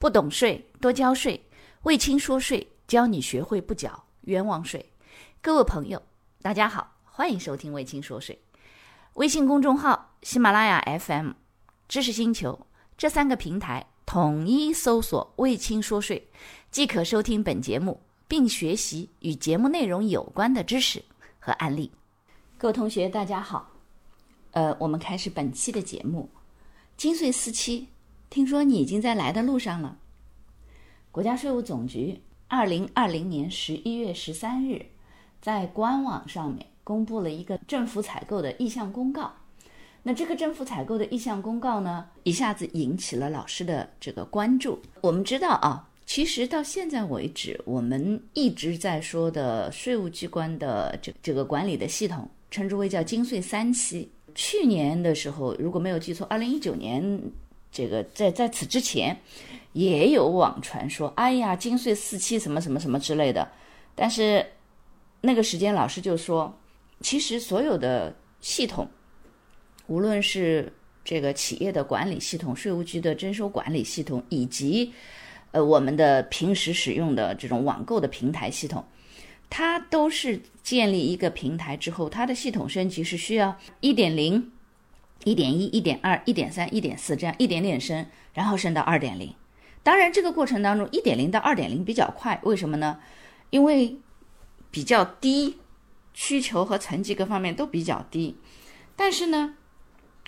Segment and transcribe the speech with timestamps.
[0.00, 1.44] 不懂税，多交税。
[1.82, 4.94] 魏青说税，教你学会不缴冤枉税。
[5.42, 6.02] 各位朋友，
[6.40, 8.40] 大家好，欢迎收听魏青说税。
[9.16, 11.32] 微信公众号、喜马拉雅 FM、
[11.86, 12.66] 知识星球
[12.96, 16.30] 这三个平台统一搜索“魏青说税”，
[16.72, 21.04] 即可收听本节目，并学习与节目内容有关的知识
[21.38, 21.92] 和案例。
[22.56, 23.68] 各位同学，大家好。
[24.52, 26.26] 呃，我们开始本期的节目。
[26.96, 27.88] 金岁四期，
[28.30, 29.98] 听说你已经在来的路上了。
[31.10, 34.86] 国家税务总局二零二零年十一月十三日
[35.42, 39.32] 在官网上面公布了一个政府采购的意向公告。
[40.04, 44.78] 那这个政府采购的意向公告呢，一下子引起了老师的这个关注。
[45.00, 54.08] 我们知道啊，其实到现在为止，我们一直在说的税务机关的这这个管理的系统，称之为叫金税三期。
[54.36, 57.20] 去年的时候，如果没有记错，二零一九年
[57.72, 59.16] 这个在在此之前，
[59.72, 63.48] 也有网传说，哎呀，金税四期什么什么什么之类的。
[63.94, 64.44] 但是
[65.20, 66.58] 那个时间，老师就说，
[67.00, 68.88] 其实所有的系统，
[69.86, 70.72] 无论是
[71.04, 74.92] 这个企业的管理系统、税务局的征收管理系统，以及
[75.52, 78.84] 呃我们的平时使用的这种网购的平台系统。
[79.48, 84.52] 它都是建立一个平台之后，它的系统升级是需要一点零、
[85.24, 89.34] 一点一、一点二、一点三、一点四这样一点点升，然后升到二点零。
[89.82, 92.98] 当然，这个过程当中，一点零到二点零比较快，为什么呢？
[93.50, 93.96] 因为
[94.70, 95.58] 比较低，
[96.12, 98.36] 需求和层级各方面都比较低。
[98.96, 99.54] 但是呢？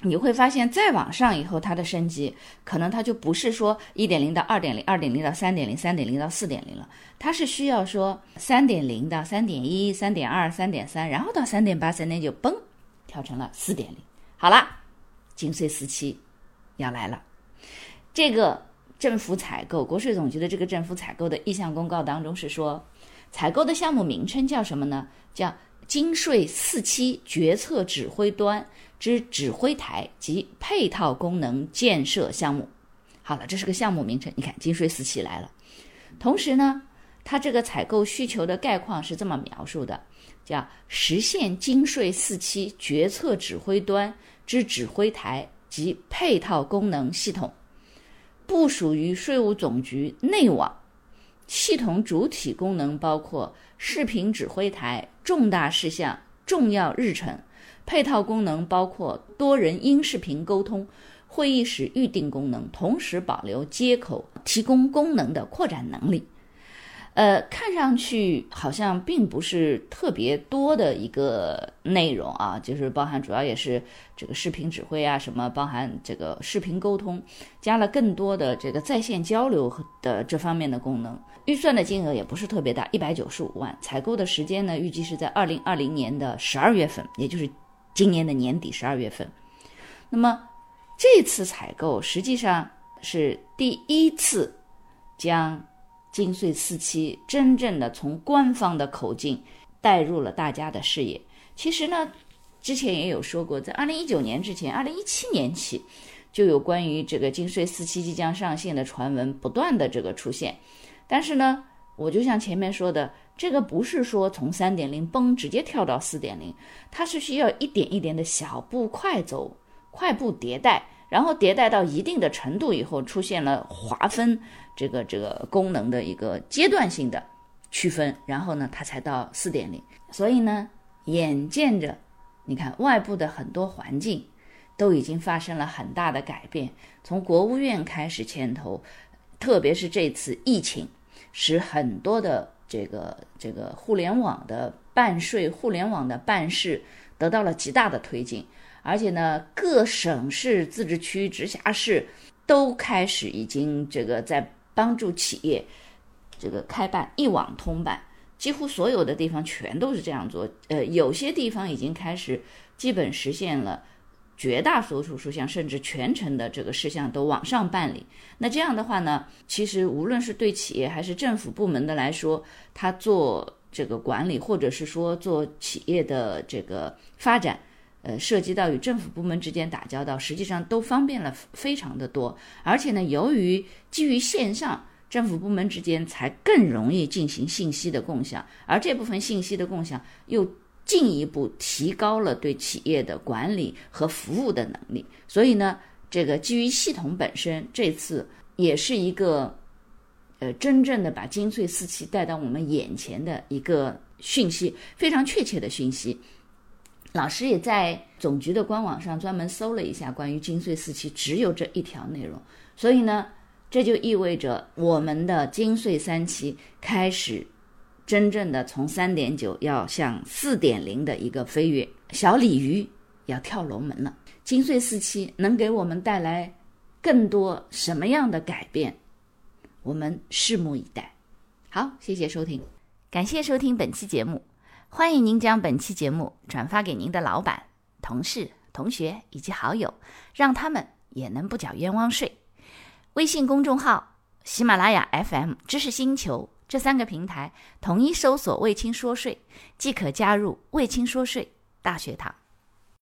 [0.05, 2.35] 你会发现，再往上以后，它的升级
[2.65, 6.89] 可能它就不是说一点零到二点零，二点零到三点零，三点零到四点零了，
[7.21, 12.53] 它是需要说三点零到三点一、三点二、三点三，然后到三点八、三点九，嘣，
[13.07, 13.99] 跳成了四点零。
[14.37, 14.67] 好了，
[15.43, 16.17] 金税四期
[16.77, 17.21] 要来了。
[18.15, 18.63] 这个
[18.97, 22.87] 政府采购，国税总局的这个政府采购的意向公告当中是说，
[23.33, 25.09] 采购的项目名称叫什么呢？
[25.35, 25.53] 叫
[25.89, 28.65] 金税四期决策指挥端。
[29.01, 32.69] 之指挥台及配套功能建设项目，
[33.21, 34.33] 好了，这是个项目名称。
[34.37, 35.51] 你看，金税四期来了。
[36.21, 36.81] 同时呢，
[37.25, 40.01] 它这个采购需求的概况是这么描述的：
[40.45, 44.15] 叫实现金税四期决策指挥端
[44.47, 47.53] 之指挥台及配套功能系统，
[48.47, 50.79] 部署于税务总局内网。
[51.47, 57.39] 系统主体功能包括视频指挥台、重大事项、重要日程。
[57.85, 60.87] 配套功能包括多人音视频沟通、
[61.27, 66.27] 会议室预订功能，同时保留接口提供功能的扩展能力。
[67.15, 73.83] 呃，看上去好像并不是特别多的一个内容啊，就是包含主要也是
[74.17, 77.23] 这个视频指挥啊，什么包含这个视频沟通，
[77.61, 81.21] 加了更多的这个在线交流的这方面的功能。
[81.45, 83.77] 预算的金额也不是特别大，一百九十五万。
[83.81, 87.49] 采购的时间呢，预计是在二零二零年的十二月份，也就是。
[87.95, 89.31] 今年的年底十二月份，
[90.09, 90.49] 那么
[90.97, 92.67] 这次采购实际上
[93.03, 94.51] 是第一次
[95.19, 95.63] 将
[96.13, 99.43] 金税四期真正的从官方的口径
[99.81, 101.21] 带入了大家的视野。
[101.57, 102.13] 其实呢，
[102.61, 105.83] 之前也有说过，在二零一九年之前，二零一七年起
[106.33, 110.57] 就有关于这个金税四期即将上线的传闻不断的这个出现，
[111.09, 111.65] 但是呢，
[111.97, 113.13] 我就像前面说的。
[113.35, 116.55] 这个不是说从三点零嘣直接跳到四点零，
[116.91, 119.57] 它是需要一点一点的小步快走、
[119.91, 124.41] 快步迭代，然后迭代到一定的程度以后，出现了划分
[124.75, 127.23] 这个这个功能的一个阶段性的
[127.71, 129.83] 区分，然后呢，它才到四点零。
[130.11, 130.71] 所以呢，
[131.05, 131.99] 眼见着，
[132.47, 134.25] 你看外部的很多环境
[134.79, 136.71] 都已经发生了很大的改变，
[137.05, 138.83] 从国务院开始牵头，
[139.39, 140.89] 特别是这次疫情，
[141.31, 142.51] 使很多的。
[142.69, 146.83] 这个这个互联网的办税、互联网的办事
[147.19, 148.47] 得到了极大的推进，
[148.83, 152.07] 而且呢，各省市自治区、直辖市
[152.47, 155.65] 都开始已经这个在帮助企业
[156.39, 158.03] 这个开办一网通办，
[158.37, 160.49] 几乎所有的地方全都是这样做。
[160.69, 162.41] 呃，有些地方已经开始
[162.77, 163.85] 基本实现了。
[164.35, 168.05] 绝大多数事项，甚至全程的这个事项都网上办理。
[168.39, 172.43] 那这样的话呢，其实无论是对企业还是政府部门的来说，
[172.75, 177.57] 他做这个管理，或者是说做企业的这个发展，
[178.03, 182.37] 呃，涉及到与政府部门之间打交道，实际上都方便了非常的多。
[182.63, 190.47] 而且呢，由于基于线上，政府部门之间才更容易进行信息的共享，而这部分信息的共享又。
[190.85, 195.79] 进一步提高了对企业的管理和服务的能力，所以呢，
[196.11, 199.57] 这个基于系统本身，这次也是一个
[200.41, 206.19] 呃，真正的把精粹四期带到我们眼前的一个讯息，非常确切的讯息。
[207.13, 212.41] 老师也在总局的官网上专门搜了一下关于金税四期，只有这一条内容。
[212.75, 213.27] 所以呢，
[213.71, 217.47] 这就意味着我们的金税三期开始
[218.07, 222.89] 真正的从三点九要向四点零的一个飞跃，小鲤鱼
[223.27, 224.17] 要跳龙门了。
[224.43, 226.53] 金税四期能给我们带来
[227.01, 228.97] 更多什么样的改变？
[229.83, 231.13] 我们拭目以待。
[231.69, 232.61] 好，谢谢收听，
[233.11, 234.41] 感谢收听本期节目。
[234.95, 237.63] 欢迎您将本期节目转发给您的老板、
[238.03, 239.95] 同事、同学以及好友，
[240.35, 242.41] 让他们也能不缴冤枉税。
[243.15, 247.51] 微信公众号、喜马拉雅 FM、知识星球这三个平台
[247.81, 249.47] 统一搜索“卫青说税”，
[249.79, 252.35] 即可加入“卫青说税”大学堂。